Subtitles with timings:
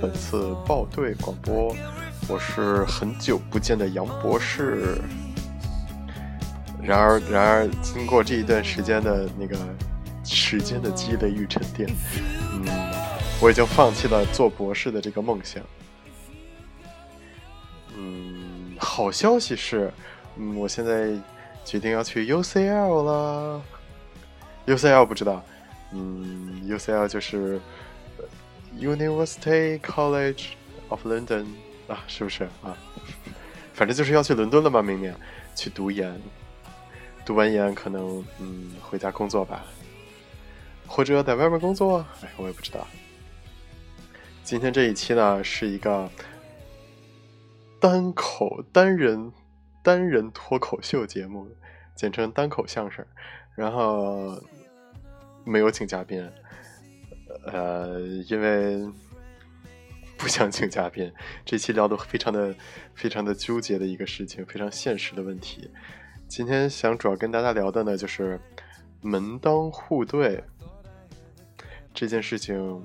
[0.00, 1.74] 本次报队广播，
[2.28, 4.98] 我是很久不见的杨博士。
[6.82, 9.56] 然而，然而，经过这一段时间的那个
[10.24, 11.88] 时间的积累与沉淀，
[12.52, 12.64] 嗯，
[13.40, 15.62] 我已经放弃了做博士的这个梦想。
[17.96, 19.92] 嗯，好消息是，
[20.36, 21.12] 嗯，我现在
[21.64, 23.62] 决定要去 UCL 了。
[24.66, 25.42] UCL 不知道，
[25.92, 27.60] 嗯，UCL 就是
[28.78, 30.46] University College
[30.88, 31.46] of London
[31.88, 32.76] 啊，是不是啊？
[33.72, 35.14] 反正就是要去伦敦了嘛，明年
[35.54, 36.20] 去读研，
[37.24, 39.64] 读完研可能嗯回家工作吧，
[40.86, 42.86] 或者在外面工作，哎，我也不知道。
[44.42, 46.10] 今天这一期呢是一个
[47.80, 49.32] 单口单人
[49.82, 51.48] 单人脱口秀节目，
[51.94, 53.04] 简称单口相声。
[53.54, 54.40] 然后
[55.44, 56.30] 没有请嘉宾，
[57.46, 58.86] 呃，因为
[60.16, 61.12] 不想请嘉宾。
[61.44, 62.54] 这期聊的非常的、
[62.94, 65.70] 非常的纠结的一个事情，非常现实的问题。
[66.28, 68.40] 今天想主要跟大家聊的呢，就是
[69.00, 70.42] 门当户对
[71.92, 72.84] 这件事情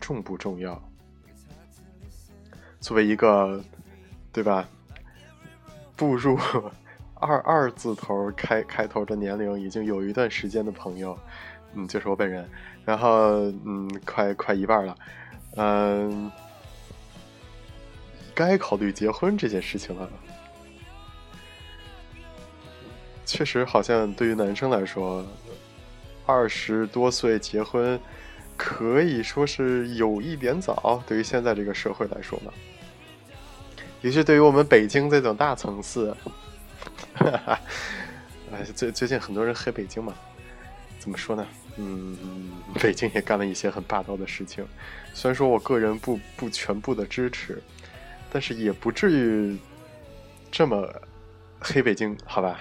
[0.00, 0.80] 重不重要？
[2.80, 3.62] 作为一个，
[4.32, 4.68] 对吧？
[5.96, 6.38] 步入。
[7.18, 11.18] 二二字头开开头的年龄已经有一段时间的朋友，
[11.74, 12.48] 嗯，就是我本人，
[12.84, 14.96] 然后嗯，快快一半了，
[15.56, 16.30] 嗯，
[18.34, 20.08] 该考虑结婚这件事情了。
[23.24, 25.24] 确实，好像对于男生来说，
[26.24, 28.00] 二十多岁结婚
[28.56, 31.02] 可以说是有一点早。
[31.06, 32.52] 对于现在这个社会来说呢，
[34.00, 36.14] 尤其对于我们北京这种大城市。
[37.14, 37.60] 哈哈，
[38.52, 40.14] 哎，最最近很多人黑北京嘛，
[41.06, 41.46] 怎么说呢？
[41.76, 42.16] 嗯，
[42.82, 44.66] 北京也干了一些很霸道的事情。
[45.14, 47.62] 虽然说我个人不不全部的支持，
[48.28, 49.56] 但是也不至于
[50.50, 50.92] 这么
[51.60, 52.60] 黑北京，好吧？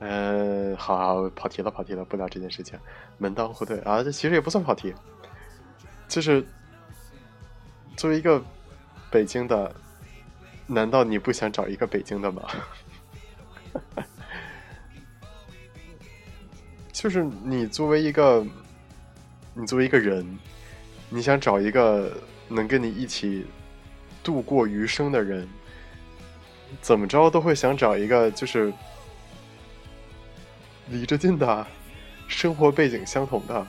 [0.00, 2.78] 嗯，好好跑题了，跑题了，不聊这件事情。
[3.16, 4.94] 门当户对啊，这其实也不算跑题，
[6.06, 6.44] 就是
[7.96, 8.44] 作为一个
[9.10, 9.74] 北京的。
[10.66, 12.42] 难道你不想找一个北京的吗？
[17.04, 18.42] 就是你作为一个，
[19.52, 20.26] 你作为一个人，
[21.10, 22.10] 你想找一个
[22.48, 23.44] 能跟你一起
[24.22, 25.46] 度过余生的人，
[26.80, 28.72] 怎么着都会想找一个就是
[30.88, 31.66] 离着近的，
[32.26, 33.66] 生活背景相同的。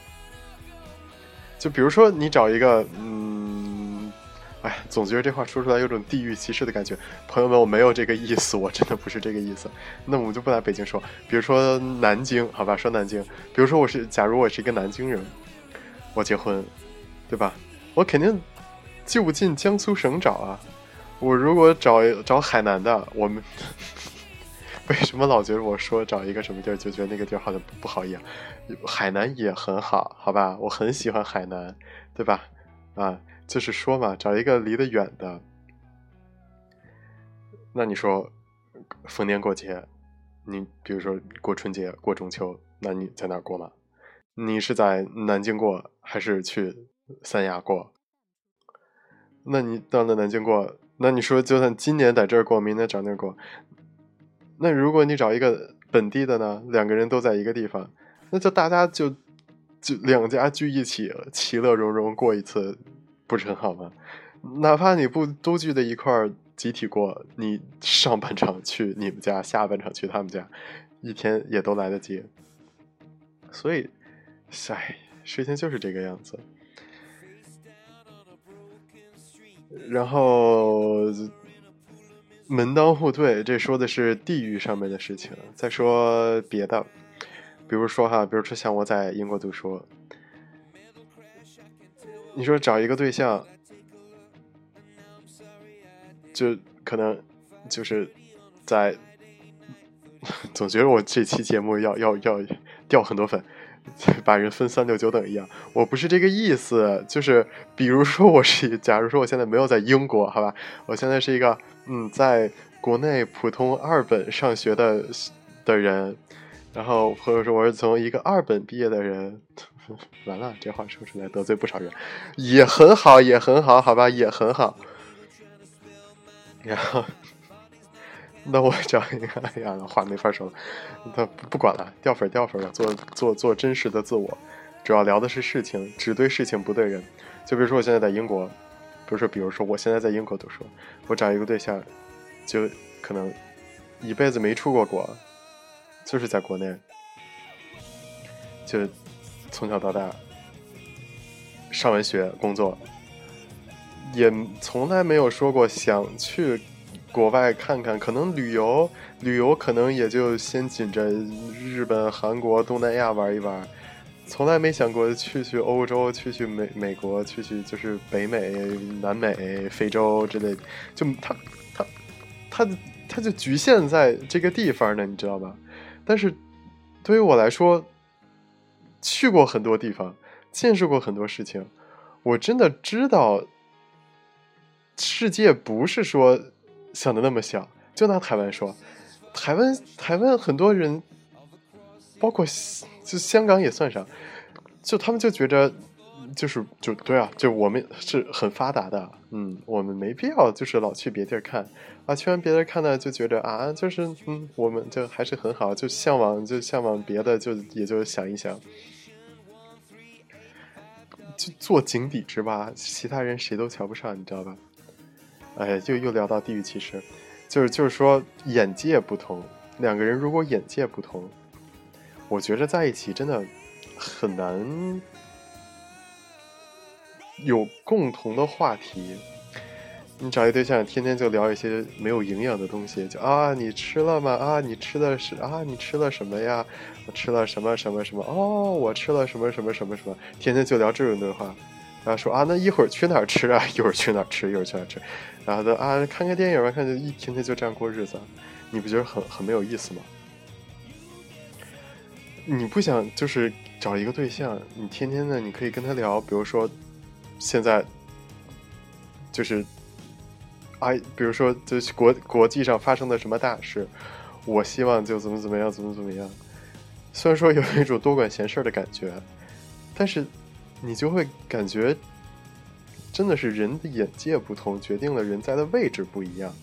[1.59, 3.44] 就比如说，你找一个，嗯。
[4.65, 6.97] 哎，总觉得这话说出来有种地域歧视的感觉。
[7.27, 9.69] 朋友们，我没有这个意思，我真的不是这个意思。
[10.05, 10.99] 那我们就不来北京说，
[11.29, 13.21] 比如说南京，好吧，说南京。
[13.53, 15.23] 比如说我是，假如我是一个南京人，
[16.15, 16.65] 我结婚，
[17.29, 17.53] 对吧？
[17.93, 18.41] 我肯定
[19.05, 20.59] 就近江苏省找啊。
[21.19, 23.43] 我如果找找海南的，我们
[24.89, 28.19] 为什么老觉得我说找一个什么地儿就觉得那个地儿好像不好一样？
[28.83, 30.57] 海南也很好，好吧？
[30.59, 31.75] 我很喜欢海南，
[32.15, 32.41] 对吧？
[32.95, 33.19] 啊。
[33.47, 35.41] 就是说嘛，找一个离得远的。
[37.73, 38.31] 那你说，
[39.05, 39.85] 逢年过节，
[40.45, 43.71] 你比如说过春节、过中秋，那你在哪过吗？
[44.35, 46.87] 你是在南京过，还是去
[47.21, 47.91] 三亚过？
[49.43, 53.37] 那你到了南京过，那你说就算今年在这儿过，明年找那儿过，
[54.59, 56.63] 那如果你找一个本地的呢？
[56.69, 57.91] 两个人都在一个地方，
[58.31, 59.09] 那就大家就
[59.81, 62.77] 就两家聚一起，其乐融融过一次。
[63.27, 63.91] 不是很好吗？
[64.61, 70.47] 哪怕你不都聚在一块儿集体过，你上半场去你们家，下半场去他们家，
[71.01, 72.23] 一天也都来得及。
[73.51, 73.89] 所以，
[74.69, 76.39] 唉，事情就是这个样子。
[79.89, 81.05] 然后
[82.45, 85.31] 门当户对，这说的是地域上面的事情。
[85.55, 86.85] 再说别的，
[87.67, 89.83] 比如说哈，比如说像我在英国读书。
[92.37, 93.45] 你说找一个对象，
[96.33, 97.17] 就可能
[97.69, 98.11] 就是
[98.65, 98.93] 在，
[100.53, 102.39] 总觉得我这期节目要要要
[102.89, 103.41] 掉很多粉，
[104.25, 105.47] 把人分三六九等一样。
[105.71, 110.53] 我不是这个意思，就是比如说我是， 假如说我现在没有在英国，好吧，
[110.87, 111.57] 我现在是一个
[111.87, 115.05] 嗯，在国内普通二本上学的
[115.63, 116.17] 的人，
[116.73, 119.41] 然后或者说我是从一个二本毕业的人。
[120.25, 121.91] 完了，这话说出来得罪不少人，
[122.35, 124.77] 也很好，也很好，好吧，也很好。
[126.63, 127.05] 然后，
[128.43, 130.53] 那我找一个，哎呀，话没法说了，
[131.15, 134.37] 他不管了，掉粉掉粉了，做做做真实的自我，
[134.83, 137.03] 主要聊的是事情，只对事情不对人。
[137.45, 140.65] 就比如说我现在在英国，比如说比如说我现在在英国读书，
[141.05, 141.79] 我找一个对象，
[142.47, 142.67] 就
[143.01, 143.31] 可能
[144.01, 145.07] 一辈子没出过国，
[146.03, 146.75] 就是在国内，
[148.65, 148.87] 就
[149.55, 150.13] 从小到大
[151.71, 152.77] 上完学工作，
[154.13, 154.29] 也
[154.59, 156.59] 从来没有说过想去。
[157.09, 158.89] 国外看看，可能旅游
[159.21, 161.05] 旅游可能也就先紧着
[161.63, 163.65] 日本、韩国、东南亚玩一玩，
[164.27, 168.51] 从来没想过去去欧洲、去去美美国、去去就是北美、
[169.01, 170.53] 南美、非洲之类，
[170.93, 171.33] 就他
[171.73, 171.85] 他
[172.51, 172.67] 他
[173.07, 175.55] 他就局限在这个地方呢，你知道吧？
[176.03, 176.35] 但是
[177.01, 177.81] 对于我来说，
[179.05, 180.15] 去过很多地方，
[180.51, 181.69] 见识过很多事情，
[182.23, 183.45] 我真的知道
[184.97, 186.39] 世界不是说。
[186.93, 188.73] 想的那么小，就拿台湾说，
[189.33, 191.03] 台湾台湾很多人，
[192.21, 192.45] 包括
[193.03, 194.07] 就香港也算上，
[194.81, 195.73] 就他们就觉着，
[196.33, 201.67] 就是就对啊，就我们是很发达的，嗯，我们没必要就是老去别地儿看。
[202.05, 208.57] 啊，去完别地儿看呢，就觉得啊，就是嗯，我们就还是很好，就向往就向往别的，就也就想一想，
[211.37, 214.55] 就做井底之蛙，其他人谁都瞧不上，你知道吧？
[215.57, 217.01] 哎，又又聊到地域歧视，
[217.47, 219.43] 就是就是说眼界不同，
[219.77, 221.29] 两个人如果眼界不同，
[222.27, 223.43] 我觉着在一起真的
[223.97, 225.01] 很难
[227.37, 229.15] 有共同的话题。
[230.17, 234.31] 你找一对象，天天就聊一些没有营养的东西，就啊，你吃了吗？
[234.31, 236.65] 啊，你吃的是啊，你吃了什么呀？
[237.05, 238.23] 我吃了什么什么什么？
[238.23, 240.15] 哦，我吃了什么什么什么什么？
[240.39, 241.53] 天天就聊这种对话。
[242.05, 243.61] 然后说啊，那一会儿去哪儿吃啊？
[243.75, 244.49] 一会儿去哪儿吃？
[244.49, 245.01] 一会儿去哪儿吃？
[245.45, 248.17] 然后的啊，看看电影吧，看就一天天就这样过日子，
[248.71, 250.01] 你不觉得很很没有意思吗？
[252.45, 256.69] 你不想就是找一个对象，你天天的你可以跟他聊，比如说
[257.37, 257.83] 现在
[259.31, 259.65] 就是
[260.85, 263.87] 啊，比如说就是国国际上发生的什么大事，
[264.45, 266.29] 我希望就怎么怎么样，怎么怎么样。
[267.13, 269.11] 虽然说有一种多管闲事的感觉，
[269.95, 270.25] 但是。
[270.81, 271.95] 你就会感觉，
[273.11, 276.53] 真的是人的眼界不同，决定了人在的位置不一样。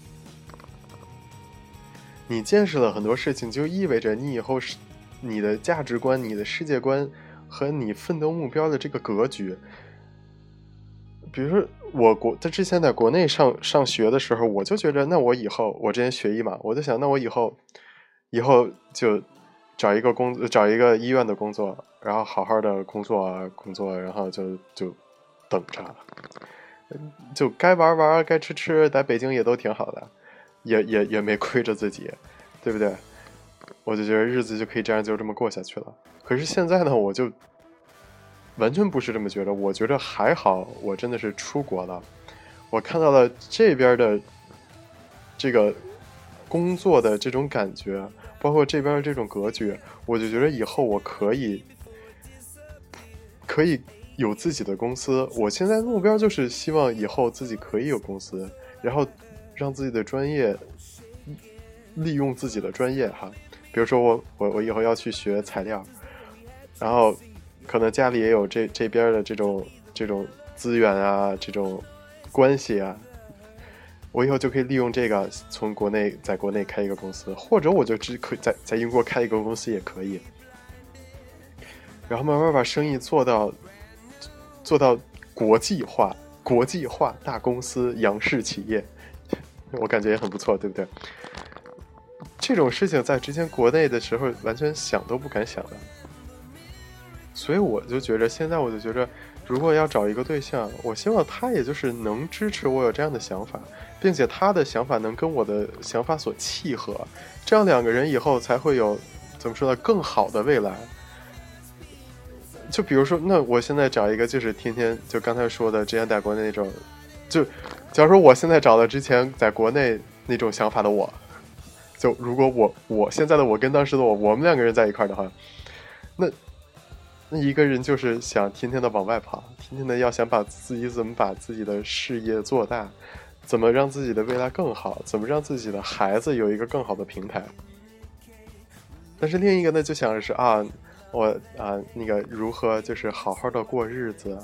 [2.28, 4.76] 你见识了很多事情，就意味着你以后是
[5.22, 7.08] 你的价值观、你的世界观
[7.48, 9.56] 和你奋斗目标的这个格局。
[11.32, 17.56] 比如说，我国在之前在国内上上学的时候，我就觉得，那我以后我之前学医嘛，我就想，那我以后
[18.30, 19.20] 以后就
[19.76, 21.84] 找一个工，找一个医院的工作。
[22.04, 24.92] 然后好好的工作工作，然后就就
[25.48, 25.84] 等着，
[27.32, 30.08] 就该玩玩，该吃吃，在北京也都挺好的，
[30.64, 32.10] 也也也没 亏着自己，
[32.60, 32.92] 对不对？
[33.84, 35.94] 我就觉得日子就可以这样就这么过下去了。
[36.24, 37.30] 可是现在呢，我就
[38.56, 39.52] 完全不是这么觉得。
[39.52, 42.02] 我觉得还好，我真的是出国了，
[42.70, 44.20] 我看到了这边的
[45.36, 45.74] 这个
[46.48, 48.06] 工作的这种感觉，
[48.40, 51.62] 包括这边的这种格局，我就觉得以后我可以。
[53.44, 53.78] 可以
[54.16, 58.48] 有自己的公司，我现在目标就是希望以后自己可以有公司，
[58.80, 59.06] 然后
[59.54, 60.56] 让自己的专业
[61.96, 63.30] 利用自己的专业哈。
[63.72, 65.84] 比如说我我我以后要去学材料，
[66.78, 67.14] 然后
[67.66, 71.82] 可能家里也有这这边的这种这种资源啊，这种
[72.30, 72.96] 关系啊，
[74.10, 80.20] 我以后就可以利用这个从国内在国内开一个公司，或者我就只可以在在英国开一个公司也可以。
[82.08, 83.52] 然后慢慢把生意做到
[84.62, 84.98] 做到
[85.32, 88.84] 国际化，国际化大公司、洋式企业，
[89.72, 90.86] 我感觉也很不错，对不对？
[92.38, 95.76] 这种事情在之前国内的时候完全想都不敢想的，
[97.34, 99.08] 所以我就觉着，现在我就觉着，
[99.46, 103.58] 如果要找一个对象，我希望他也就是能支持我有这样的想法，
[104.00, 107.00] 并且他的想法能跟我的想法所契合，
[107.44, 108.98] 这样两个人以后才会有
[109.38, 109.76] 怎么说呢？
[109.82, 110.72] 更好的未来。
[112.70, 116.70] 就比如说，那我现在找一个，就是天天就刚才说的，之前在国内那种，
[117.28, 117.44] 就
[117.92, 121.12] 假如说我现在找了之前在国内那种想法的我，
[121.98, 125.30] 就如果我我现在的我跟当时的我，我们两个人在一块儿的话，
[126.16, 126.26] 那
[127.34, 132.86] 那一个人就是想天天的往外跑，天天的要想把自己怎么把自己的事业做大，
[133.46, 137.42] 怎么让自己的未来更好，怎么让自己的孩子有一个更好的平台。
[139.18, 140.62] 但是另一个呢，就想的是啊。
[141.10, 141.26] 我
[141.58, 144.38] 啊，那个如何就是好好的过日子，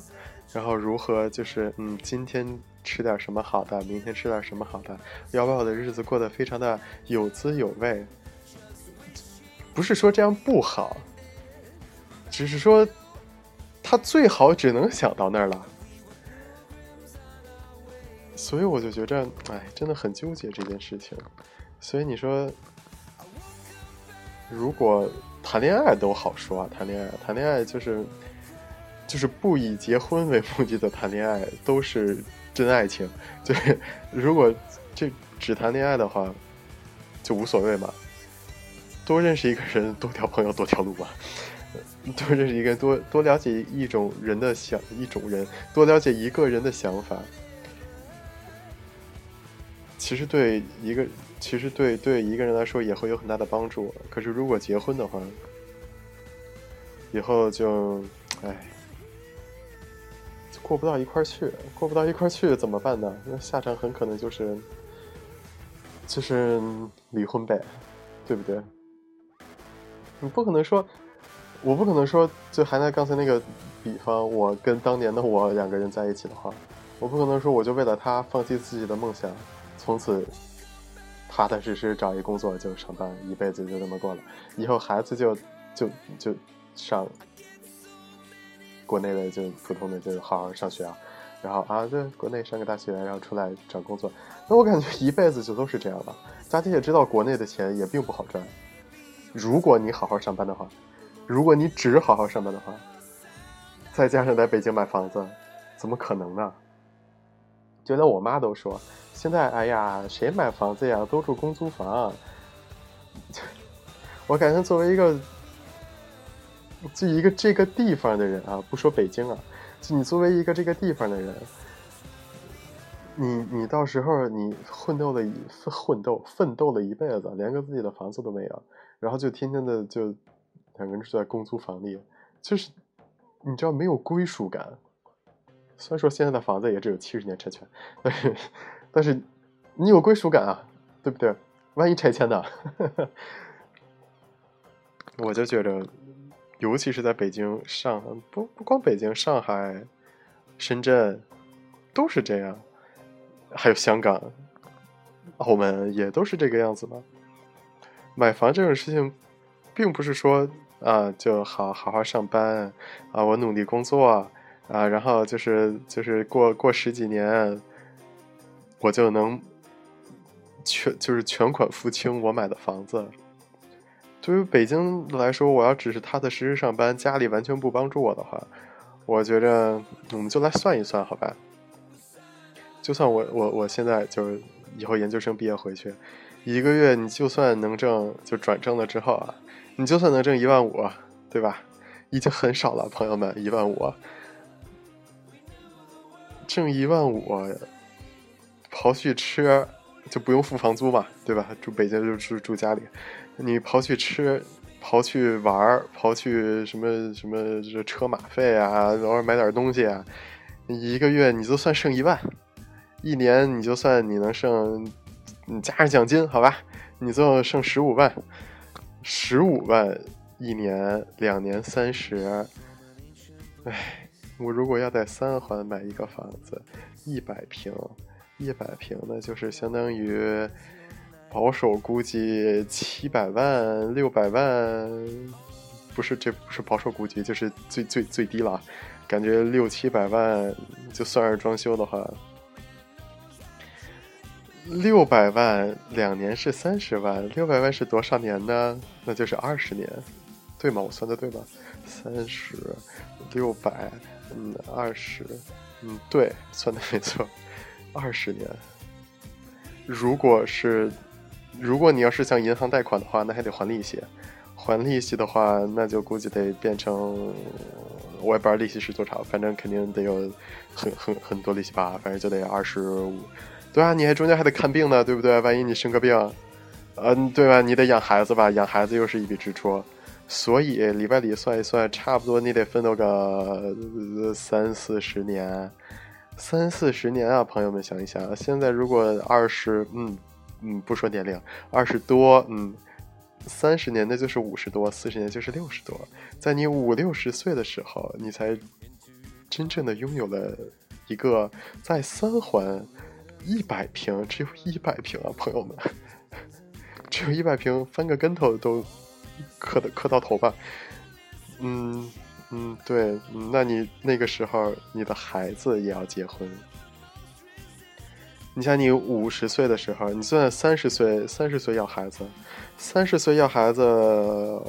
[0.53, 2.47] 然后如何就是嗯，今天
[2.85, 4.95] 吃点什么好的，明天吃点什么好的，
[5.31, 8.05] 要把我的日子过得非常的有滋有味。
[9.73, 10.95] 不是说这样不好，
[12.39, 12.87] 只是说
[13.83, 15.67] 他最好只能想到那儿了。
[18.37, 21.19] 所以我就觉着，哎，真的很纠结这件事情。
[21.81, 22.49] 所以你说，
[24.49, 25.11] 如果
[25.43, 28.05] 谈恋爱都好说啊，谈恋爱，谈恋爱就是。
[29.09, 33.09] 就是不以结婚为目的的谈恋爱都是真爱情，
[33.43, 33.81] 就是
[34.13, 34.53] 如果
[34.95, 36.31] 这只谈恋爱的话，
[37.23, 37.91] 就无所谓嘛。
[39.07, 41.09] 多认识一个人，多条朋友，多条路嘛。
[42.13, 47.17] 多认识一个，多多了解一种人的想，一种人，多了解一个人的想法。
[49.99, 51.07] 其实对一个，
[51.41, 53.95] 其实对对一个人来说也会有很大的帮助。
[54.09, 55.21] 可是如果结婚的话，
[57.13, 58.03] 以后就，
[58.43, 58.57] 唉。
[60.61, 63.17] 过不到一块儿去，过不到一块儿去怎么办呢？
[63.25, 64.55] 那下场很可能就是，
[66.07, 66.61] 就是
[67.11, 67.59] 离婚呗，
[68.27, 68.61] 对不对？
[70.21, 70.87] 你不可能说，
[71.63, 73.41] 我不可能说，就还在刚才那个
[73.83, 76.51] 比方，我跟当年的我两个人在一起的话，
[76.99, 79.31] 我不可能说我就为了他放弃自己的梦想，
[79.77, 80.27] 从此
[81.29, 84.23] 踏踏实实找一工作就上班，一辈子就这么过了，
[84.57, 85.37] 以后孩子就
[85.75, 85.89] 就
[86.19, 86.35] 就
[86.75, 87.07] 上。
[88.87, 90.97] 国内的就普通的就好好上学啊，
[91.43, 94.11] 然后啊，在国内上个大学，然后出来找工作。
[94.49, 96.15] 那我感觉一辈子就都是这样的。
[96.49, 98.43] 大家也知道，国内的钱也并不好赚。
[99.35, 100.67] 如果你好好上班的话，
[101.29, 102.75] 如果你只好好上班的话，
[103.93, 105.25] 再加上在北京买房子，
[105.77, 106.53] 怎么可能呢？
[107.85, 108.81] 就连我妈都说，
[109.13, 111.07] 现在哎呀，谁买房子呀？
[111.11, 112.13] 都住公租房。
[114.27, 115.17] 我感觉作为一个。
[116.95, 119.37] 就一个这个地方的人啊，不说北京啊，
[119.81, 121.35] 就你作为一个这个地方的人，
[123.17, 128.63] 你你到时候你混斗了一混斗奋斗了一辈子，连个自己的房子都没有，
[129.01, 130.15] 然后就天天的就
[130.79, 132.01] 两个人住在公租房里，
[132.41, 132.71] 就是
[133.43, 134.79] 你知道没有归属感。
[135.77, 137.69] 虽然说现在的房子也只有七十年拆迁，
[138.03, 138.37] 但是
[138.91, 139.21] 但是
[139.75, 140.67] 你有归属感啊，
[141.03, 141.35] 对不对？
[141.75, 142.43] 万一拆迁呢？
[145.19, 145.87] 我就觉得。
[146.61, 149.87] 尤其是在北京、上海，不不光北京、上海、
[150.57, 151.23] 深圳，
[151.95, 152.59] 都是这样，
[153.53, 154.21] 还有香港、
[155.37, 157.01] 澳门也都是这个样子嘛。
[158.17, 159.15] 买房这种事情，
[159.73, 162.73] 并不是说啊，就好好好上班
[163.13, 164.29] 啊，我努力工作
[164.69, 167.61] 啊，然后就是就是过过十几年，
[168.81, 169.41] 我就能
[170.65, 173.07] 全就是全款付清我买的房子。
[174.21, 178.47] 对于北京来说，我要只是踏踏实实上班，家里完全不帮助我的话，
[179.07, 179.83] 我觉着
[180.13, 181.35] 我们就来算一算，好吧？
[182.83, 184.41] 就算我我我现在就是
[184.77, 185.95] 以后研究生毕业回去，
[186.45, 189.35] 一个月你就算能挣，就转正了之后啊，
[189.77, 190.87] 你就算能挣一万五，
[191.31, 191.63] 对吧？
[192.11, 193.93] 已经很少了，朋友们，一万五，
[196.47, 197.47] 挣一万五，
[198.73, 199.67] 刨去吃，
[200.09, 201.55] 就不用付房租嘛，对吧？
[201.61, 202.81] 住北京就住住家里。
[203.37, 204.43] 你刨去吃，
[204.83, 210.03] 刨去玩，刨去什么什么这车马费啊，偶尔买点东西啊，
[210.67, 212.19] 一个月你就算剩一万，
[213.03, 214.85] 一年你就算你能剩，
[215.47, 216.59] 你加上奖金好吧，
[216.99, 218.13] 你最后剩十五万，
[219.03, 219.99] 十五万
[220.39, 222.47] 一年，两年三十，
[223.65, 226.61] 哎，我如果要在三环买一个房子，
[227.05, 227.73] 一百平，
[228.39, 230.49] 一百平那就是相当于。
[231.31, 234.91] 保守估计七百万、六百万，
[235.95, 238.59] 不是，这不是保守估计，就是最最最低了。
[239.07, 240.55] 感觉六七百万，
[240.91, 241.99] 就算是装修的话，
[244.69, 248.81] 六百万两年是三十万，六百万是多少年呢？
[249.05, 249.89] 那就是二十年，
[250.59, 250.81] 对吗？
[250.81, 251.41] 我算的对吗？
[251.85, 252.57] 三十
[253.33, 253.91] 六百，
[254.37, 255.25] 嗯，二十，
[255.83, 257.27] 嗯，对，算的没错，
[257.93, 258.49] 二十年。
[259.87, 260.91] 如果是。
[261.61, 264.01] 如果你要是向银行贷款的话，那还得还利息，
[264.55, 267.35] 还利息的话，那就估计得变成，
[268.21, 270.31] 我也不知道利息是多少，反正肯定得有
[270.73, 273.19] 很很很多利息吧，反正就得二十五。
[273.73, 275.41] 对啊，你还中间还得看病呢，对不对？
[275.41, 276.33] 万一你生个病，
[276.97, 277.61] 嗯，对吧？
[277.61, 279.83] 你得养孩子吧，养孩子又是一笔支出，
[280.27, 283.75] 所以里外里算一算，差不多你得奋斗个
[284.35, 285.71] 三四十年，
[286.37, 290.17] 三四十年啊，朋友们想一想，现在如果二十，嗯。
[290.61, 292.75] 嗯，不说年龄，二十多，嗯，
[293.47, 295.97] 三十年那就是五十多，四十年就是六十多。
[296.41, 298.59] 在你五六十岁的时候，你才
[299.49, 300.59] 真正的拥有了
[301.07, 301.49] 一个
[301.81, 302.85] 在三环
[303.45, 305.77] 一百平，只有一百平啊，朋友们，
[307.11, 308.85] 只有一百平，翻个跟头都
[309.59, 310.55] 磕的磕到头吧。
[311.61, 312.11] 嗯
[312.51, 313.19] 嗯，对，
[313.53, 316.49] 那你那个时候你的孩子也要结婚。
[318.59, 322.25] 你想，你五十岁的时候，你算三十岁，三十岁要孩子，
[322.77, 323.81] 三十岁要孩子，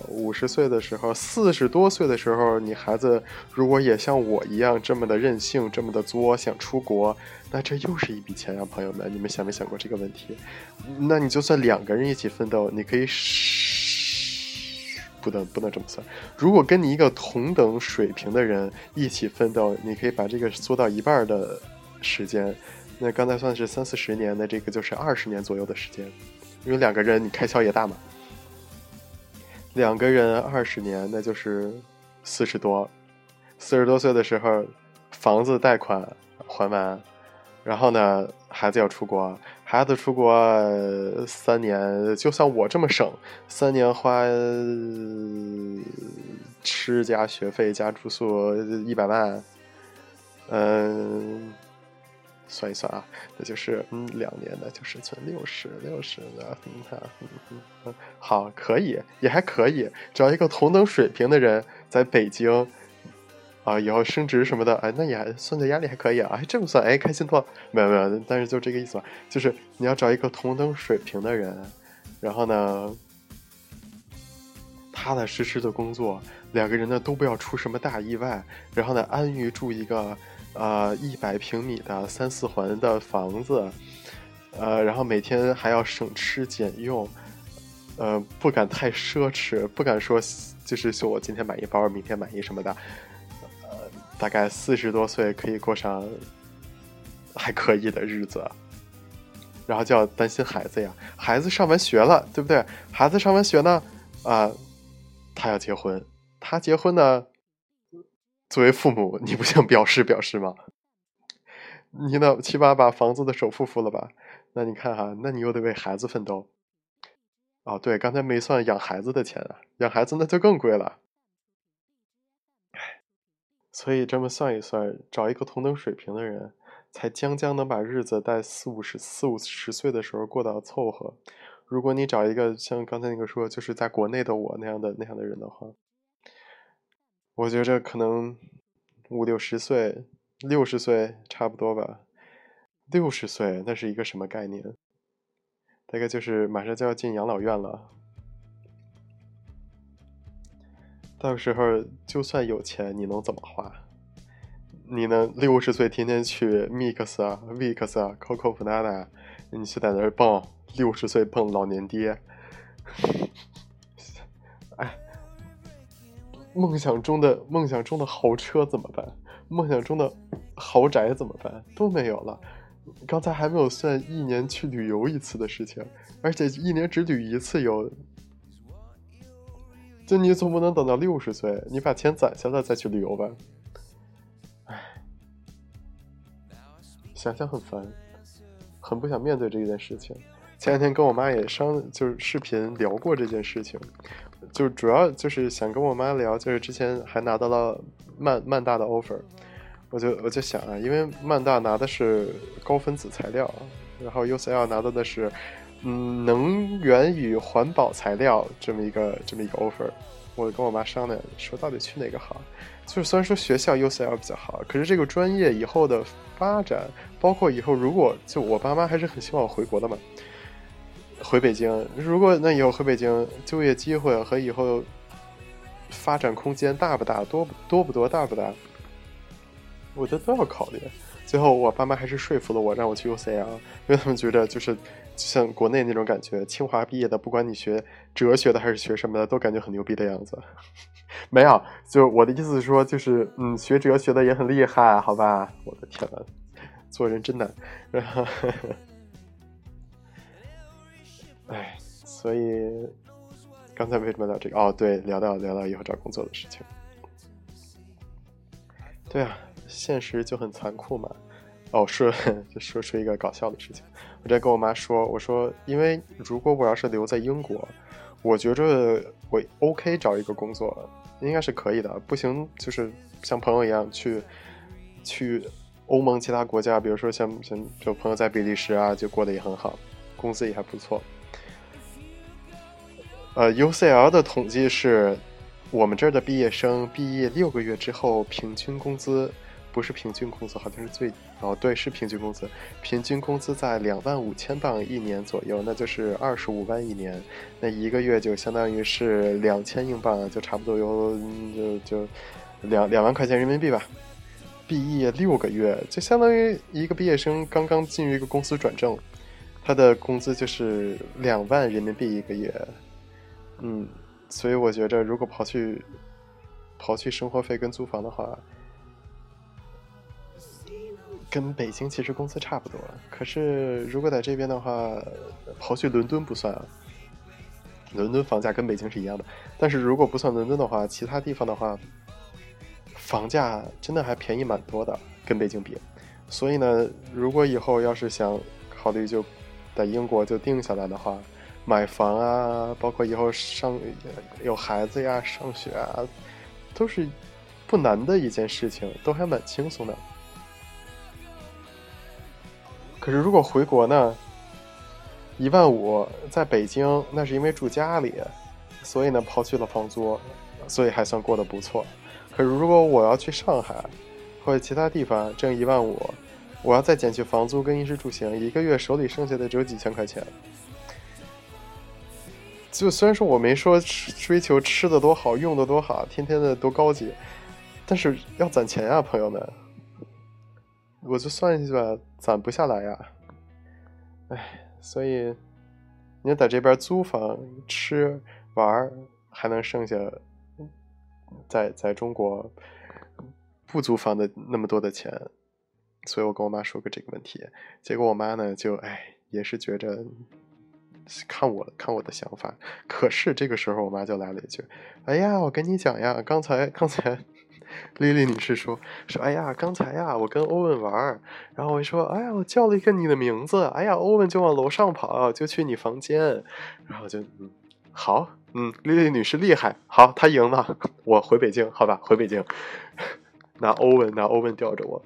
[0.10, 7.18] 五十岁的时候，四十多岁的时候，你孩子如果也像我一样这么的任性，这么的作，想出国，
[7.50, 10.38] 那这又是一笔钱呀，朋友们，你们想没想过这个问题？
[11.00, 13.08] 那你就算两个人一起奋斗，你可以，
[15.20, 16.06] 不能不能这么算。
[16.38, 21.60] 如果跟你一个同等水平的人一起奋斗，你可以把这个缩到一半的
[22.04, 22.56] 时间。
[23.02, 26.06] 那刚才算是三四十年，那这个就是二十年左右的时间，
[26.66, 27.96] 因为两个人你开销也大嘛。
[29.74, 31.72] 两个人二十年，那就是
[32.26, 32.90] 四十多，
[33.58, 34.66] 四十多岁的时候，
[35.12, 36.06] 房子贷款
[36.46, 37.02] 还完，
[37.64, 40.36] 然后呢，孩子要出国，孩子出国
[41.26, 43.10] 三年，就算我这么省，
[43.48, 44.26] 三年花
[46.62, 48.54] 吃加学费加住宿
[48.86, 49.42] 一百万，
[50.50, 51.54] 嗯。
[52.50, 53.06] 算一算啊，
[53.38, 62.68] 那就是嗯，两年的就是存六十六十的，嗯哈，嗯嗯嗯，好，可以，也还可以，找一个同等水平的人在北京，
[63.64, 71.56] 啊，以后升职什么的，哎，那也还算的压力还可以啊，哎，这么算，哎，开心多了，没有没有，但是就这个意思吧，就是你要找一个同等水平的人，
[72.20, 72.96] 然后呢，
[74.92, 76.20] 踏踏实实的工作，
[76.54, 80.18] 两个人呢都不要出什么大意外，然后呢安于住一个。
[80.54, 83.72] 呃，一百平米的三四环的房子，
[84.58, 87.08] 呃，然后每天还要省吃俭用，
[87.98, 90.20] 呃，不敢太奢侈，不敢说
[90.66, 92.76] 就是说我今天买一包，明天买一什么的，
[93.64, 93.78] 呃，
[94.18, 96.04] 大概四十多岁可以过上
[97.36, 98.44] 还可以的日子，
[99.68, 102.66] 然后就要担心孩子呀，孩子上完学了，对不对？
[102.92, 103.82] 孩子上完学呢，
[104.24, 104.52] 啊，
[105.36, 106.04] 他要结婚，
[106.40, 107.24] 他结婚呢。
[108.50, 110.56] 作为父母，你不想表示表示吗？
[111.92, 114.10] 你呢，起码把房子的首付付了吧？
[114.54, 116.48] 那你看哈，那你又得为孩子奋斗。
[117.64, 120.98] 哦，对，刚才没算养孩子的钱啊，养孩子那就更贵了。
[123.72, 126.54] 所以这么算一算，找一个同等水平的人，
[126.92, 131.16] 才将将能把日子在四五十、四五十岁的时候过到凑合。
[131.66, 135.68] 如果你找一个像刚才那个说，就是在国内的我那样的那样的人的话。
[137.40, 138.36] 我觉着可能
[139.10, 140.04] 五六十岁、
[140.42, 142.02] 六十岁差不多吧。
[142.92, 144.62] 六十岁那是一个什么概念？
[145.86, 147.92] 大概就是马上就要进养老院了。
[151.18, 153.74] 到时候就算有钱，你能怎么花？
[154.90, 159.08] 你能六十岁天天去 Mix 啊、Vix 啊、Coco Banana，
[159.50, 162.22] 你去在那儿蹦，六十岁蹦老年爹。
[166.54, 169.06] 梦想中的梦想中的豪车怎么办？
[169.48, 170.12] 梦想中的
[170.56, 171.64] 豪宅怎么办？
[171.76, 172.40] 都没有了。
[173.06, 175.86] 刚才还没有算一年去旅游一次的事情，
[176.22, 177.92] 而且一年只旅一次游。
[180.08, 183.30] 就你总不能等到六十岁，你把钱攒下来再去旅游吧？
[184.66, 184.82] 唉，
[187.14, 187.86] 想想很烦，
[188.80, 190.16] 很不想面对这件事情。
[190.58, 193.80] 前两天跟我妈也商，就是视频聊过这件事情。
[194.52, 197.80] 就主要就是想跟我妈聊，就是之前还拿到了
[198.18, 199.20] 曼曼大的 offer，
[199.90, 203.54] 我就我就想啊，因为曼大拿的是高分子材料，
[204.02, 205.32] 然后 UCL 拿到的是
[205.84, 209.90] 嗯能源与环保材料这么一个这么一个 offer，
[210.36, 212.42] 我跟我妈商量说到底去哪个好，
[212.86, 216.04] 就是虽然说学校 UCL 比较好，可是这个专业以后的
[216.38, 219.98] 发展，包括以后如果就我爸妈还是很希望我回国的嘛。
[221.24, 224.84] 回北京，如果那以后回北京就业机会和以后
[225.90, 228.52] 发展空间大不大，多多不多，大不大，
[229.96, 230.80] 我觉得都要考虑。
[231.26, 234.76] 最后我爸妈还是说服了我，让我去 UCL，因为他们觉得就是
[235.16, 237.84] 像国内那种感觉，清华毕业的，不管你学
[238.16, 240.38] 哲学的还是学什么的，都感觉很牛逼的样子。
[241.30, 245.52] 没有，就我的意思是说，就是嗯，学哲学的也很厉害，好吧？
[245.66, 246.18] 我的天呐，
[246.90, 247.54] 做人真难。
[247.92, 248.24] 然后。
[248.24, 248.76] 呵呵
[251.50, 252.72] 哎，所以
[253.76, 254.58] 刚才为什么聊这个？
[254.58, 256.62] 哦，对，聊到聊到以后找工作的事情。
[259.10, 261.10] 对啊，现实就很残酷嘛。
[261.72, 262.12] 哦，说
[262.54, 263.84] 就说出一个搞笑的事情，
[264.24, 267.68] 我在跟我妈说，我说，因为如果我要是留在英国，
[268.22, 270.90] 我觉着我 OK 找一个工作
[271.22, 272.92] 应该是可以的，不行就是
[273.24, 274.22] 像朋友一样去
[275.04, 275.48] 去
[275.88, 279.78] 欧盟其他国家，比如说像像就朋友在比利时啊，就过得也很好，
[280.18, 281.02] 工资也还不错。
[283.36, 285.16] 呃，UCL 的统计是，
[285.72, 289.32] 我们这儿的毕业生毕业六个月之后，平均工资
[289.72, 292.50] 不是平均工资，好像是最哦，对，是平均工资，
[292.82, 297.22] 平均工资在两万五千镑一年左右，那就是二十五万一年，
[297.62, 301.18] 那一个月就相当于是两千英镑，就差不多有
[301.56, 302.08] 就就
[302.64, 303.82] 两两万块钱人民币吧。
[304.68, 308.98] 毕业六个月，就相当于一个毕业生刚刚进入一个公司转正，
[309.64, 312.54] 他的工资就是两万人民币一个月。
[313.62, 313.88] 嗯，
[314.30, 315.84] 所以我觉着，如果刨去
[316.80, 318.38] 刨去生活费跟租房的话，
[321.30, 322.80] 跟北京其实工资差不多。
[323.10, 325.02] 可是如果在这边的话，
[325.60, 326.66] 刨去伦敦不算啊，
[327.94, 329.26] 伦敦房价跟北京是一样的。
[329.58, 331.78] 但是如果不算伦敦的话，其他地方的话。
[332.96, 335.76] 房价真的还便宜蛮多的，跟北京比。
[336.28, 339.26] 所以呢，如果以后要是想考虑就
[339.74, 341.18] 在英国就定下来的话，
[341.66, 343.80] 买房啊，包括以后上
[344.44, 346.00] 有孩子呀、上学啊，
[346.74, 347.08] 都是
[347.68, 349.96] 不难的一件事情，都还蛮轻松的。
[353.00, 354.16] 可是如果回国呢，
[355.38, 358.14] 一万五在北京，那是因为住家里，
[358.84, 360.20] 所以呢抛去了房租，
[360.68, 361.86] 所以还算过得不错。
[362.36, 363.76] 可是，如果我要去上海
[364.44, 366.02] 或者其他地方挣一万五，
[366.62, 370.26] 我要再减去房租跟衣食住行，一个月手里剩下的只有几千块钱。
[372.72, 377.12] 就虽然说我没说追求吃的多好、用的多好、天天的多高级，
[377.86, 379.54] 但是要攒钱呀，朋友们。
[381.04, 383.12] 我就算一下，攒不下来呀。
[384.30, 385.36] 哎，所以
[386.22, 388.22] 你要在这边租房、吃、
[388.56, 388.92] 玩
[389.30, 389.98] 还能剩下。
[391.48, 392.52] 在在中国
[393.68, 395.12] 不租房的那么多的钱，
[396.06, 397.40] 所以我跟我妈说过这个问题，
[397.84, 400.04] 结果我妈呢就哎也是觉着
[401.28, 402.56] 看我看我的想法，
[402.88, 404.64] 可是这个时候我妈就来了一句
[405.06, 407.20] ：“哎呀，我跟你讲呀，刚才刚才
[407.98, 411.20] 丽丽女士说说，哎呀，刚才呀我跟欧文玩，
[411.56, 416.44] 然后我说哎呀我叫了一个你的名字，哎呀欧文就往楼上跑，就去你房间，
[416.88, 417.50] 然后就嗯
[417.92, 422.44] 好。”嗯，丽丽女士厉害，好，她赢了，我回北京，好吧，回北京，
[423.62, 425.04] 拿欧文，拿欧文吊着我。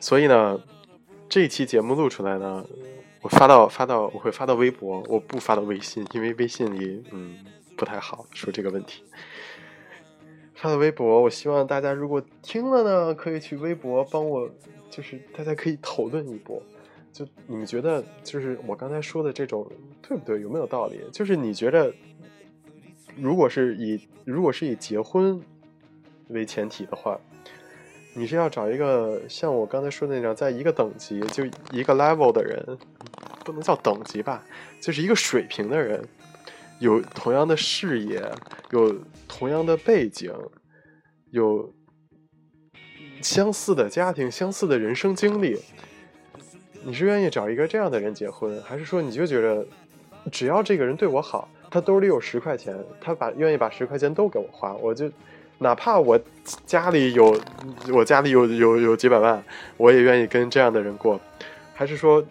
[0.00, 0.58] 所以呢，
[1.28, 2.64] 这期节目录出来呢，
[3.26, 7.36] 我发到发到，我会发到微博，我不发到微信，因为微信里嗯
[7.76, 9.02] 不太好说这个问题。
[10.54, 14.48] 发到微博，我希望大家如果听了呢，可以去微博帮我，
[14.88, 16.62] 就是大家可以讨论一波。
[17.12, 19.68] 就你们觉得，就是我刚才说的这种
[20.00, 20.40] 对不对？
[20.40, 21.00] 有没有道理？
[21.12, 21.92] 就是你觉得，
[23.16, 25.42] 如果是以如果是以结婚
[26.28, 27.18] 为前提的话，
[28.18, 32.78] 你是要找一个像我刚才说的那样，在一个等级就一个 level 的人，
[33.44, 34.42] 不能叫等级吧，
[34.80, 36.02] 就是一个水平的人，
[36.78, 38.22] 有同样的视野，
[38.70, 38.96] 有
[39.28, 40.32] 同样的背景，
[41.30, 41.70] 有
[43.20, 45.60] 相似的家庭，相似的人生经历。
[46.84, 49.66] 你是愿意找一个这样的人结婚，还是说你就觉得，
[50.32, 55.10] 只要这个人对我好，他兜里有十块钱，他把愿意把十块钱都给我花，我就
[55.58, 56.18] 哪怕我
[56.64, 57.40] 家里有
[57.92, 59.42] 我家里有有有几百万，
[59.76, 61.20] 我也愿意跟这样的人过，
[61.74, 62.24] 还是说，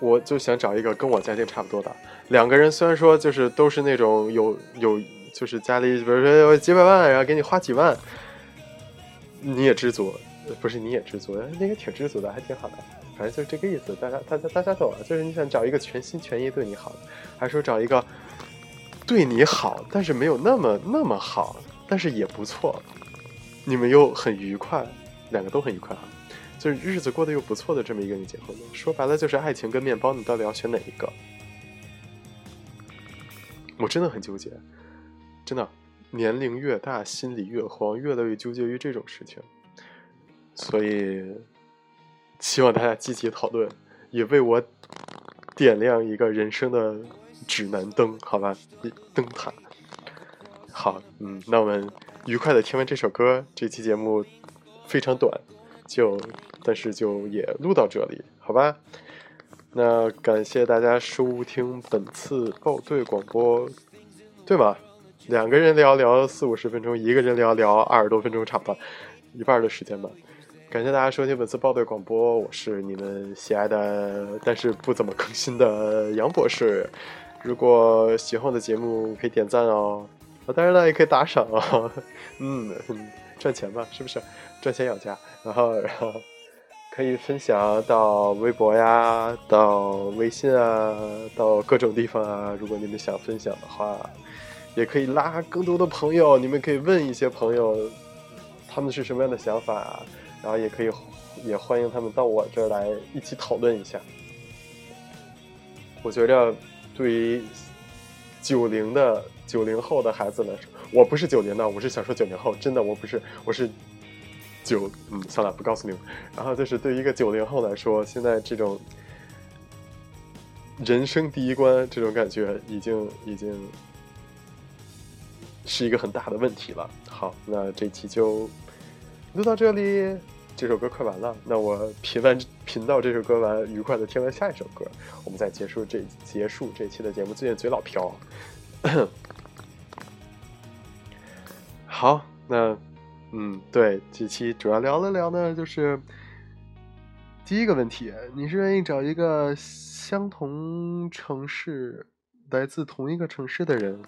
[0.00, 1.90] 我就想找一个跟我家境差不多的
[2.28, 5.00] 两个人，虽然说就是都是那种有有
[5.32, 7.96] 就是家里比如说有几百万，然后给你花几万，
[9.40, 10.12] 你也知足。
[10.60, 12.74] 不是你也知足，那个挺知足的，还挺好的。
[13.16, 14.98] 反正就是这个意思，大家大家大家懂了。
[15.08, 16.96] 就是你想找一个全心全意对你好的，
[17.38, 18.04] 还是说找一个
[19.12, 22.82] 对你好，但是没有那么那么好，但是也不错，
[23.62, 24.86] 你们又很愉快，
[25.32, 26.02] 两个都很愉快啊，
[26.58, 31.12] 就是日子过得又不错的这么一个人结婚说白了就是爱情跟面包，你到底要选哪一个？
[33.76, 34.50] 我真的很纠结，
[35.44, 35.68] 真的，
[36.10, 39.42] 年龄越大心里越慌，越来越纠结于这种事情。
[40.54, 41.22] 所以，
[42.40, 43.68] 希望大家积极讨论，
[44.10, 44.62] 也为我
[45.54, 46.96] 点亮一个人生的
[47.46, 48.56] 指南灯，好吧？
[49.14, 49.52] 灯塔。
[50.70, 51.88] 好，嗯，那我们
[52.26, 54.24] 愉快的听完这首歌，这期节目
[54.86, 55.30] 非常短，
[55.86, 56.18] 就
[56.64, 58.76] 但是就也录到这里，好吧？
[59.74, 63.68] 那感谢大家收听本次报队广播，
[64.46, 64.76] 对吗？
[65.28, 68.76] 两个人聊聊四五十分钟，一个人聊聊二十多分钟，差不多
[69.34, 70.10] 一半的时间吧。
[70.68, 76.88] 感谢大家收听本次报队广播，我是你们喜爱的但是不怎么更新的杨博士。
[77.42, 80.06] 如果喜欢我的节目，可以点赞哦，
[80.54, 81.90] 当然了，也可以打赏哦。
[82.38, 82.72] 嗯，
[83.38, 84.22] 赚钱嘛，是不是？
[84.60, 86.12] 赚钱养家，然后然后
[86.94, 90.96] 可以分享到微博呀，到微信啊，
[91.34, 92.56] 到各种地方啊。
[92.60, 93.98] 如果你们想分享的话，
[94.76, 96.38] 也可以拉更多的朋友。
[96.38, 97.76] 你们可以问一些朋友，
[98.68, 100.04] 他们是什么样的想法，
[100.40, 100.90] 然后也可以
[101.44, 103.98] 也欢迎他们到我这儿来一起讨论一下。
[106.04, 106.54] 我觉着
[106.94, 107.42] 对于
[108.40, 113.68] 九零的九零后的孩子来说，我不是九零的，我是想说九零后，真的我不是，我是
[114.64, 116.02] 九嗯，算了，不告诉你们。
[116.36, 118.80] 然后就是对于一个九零后来说，现在这种
[120.84, 123.54] 人生第一关这种感觉，已经已经
[125.64, 126.90] 是一个很大的问题了。
[127.08, 128.48] 好，那这期就
[129.34, 130.18] 录到这里。
[130.62, 134.86] 这首歌快完了，那我品完品到这首歌完，愉快的听完下一首歌，
[135.24, 137.34] 我们再结束这结束这期的节目。
[137.34, 138.14] 最近嘴老飘。
[141.84, 142.78] 好，那
[143.32, 146.00] 嗯，对，这期主要聊了聊呢，就是
[147.44, 152.06] 第一个问题，你是愿意找一个相同城市、
[152.50, 154.00] 来自同一个城市的人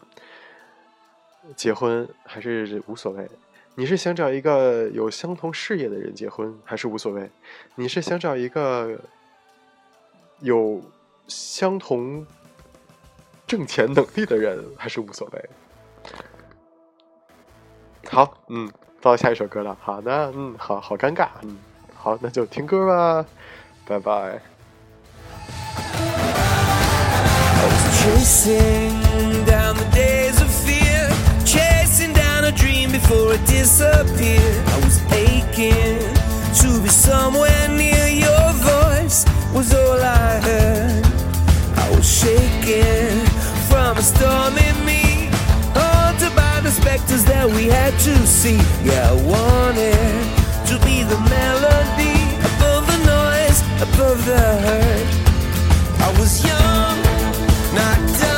[1.57, 3.29] 结婚，还是无所谓？
[3.77, 7.29] 你是想找一个有相同事业的人结婚，还是无所谓？
[7.75, 8.97] 你是想找一个
[10.39, 10.81] 有
[11.27, 12.25] 相同
[13.49, 15.51] 挣钱能力的人，还是无所谓？
[18.09, 19.77] 好，嗯，到下一首歌了。
[19.81, 21.59] 好的，嗯，好好尴尬，嗯，
[21.97, 23.27] 好，那就听歌吧，
[23.87, 24.41] 拜拜。
[33.05, 34.69] Before it disappeared.
[34.69, 35.99] I was aching
[36.61, 41.05] to be somewhere near your voice, was all I heard.
[41.77, 43.21] I was shaking
[43.69, 45.29] from a storm in me,
[45.77, 48.61] haunted by the specters that we had to see.
[48.83, 50.21] Yeah, I wanted
[50.71, 52.17] to be the melody
[52.51, 55.09] above the noise, above the hurt.
[56.07, 56.97] I was young,
[57.77, 58.34] not dumb,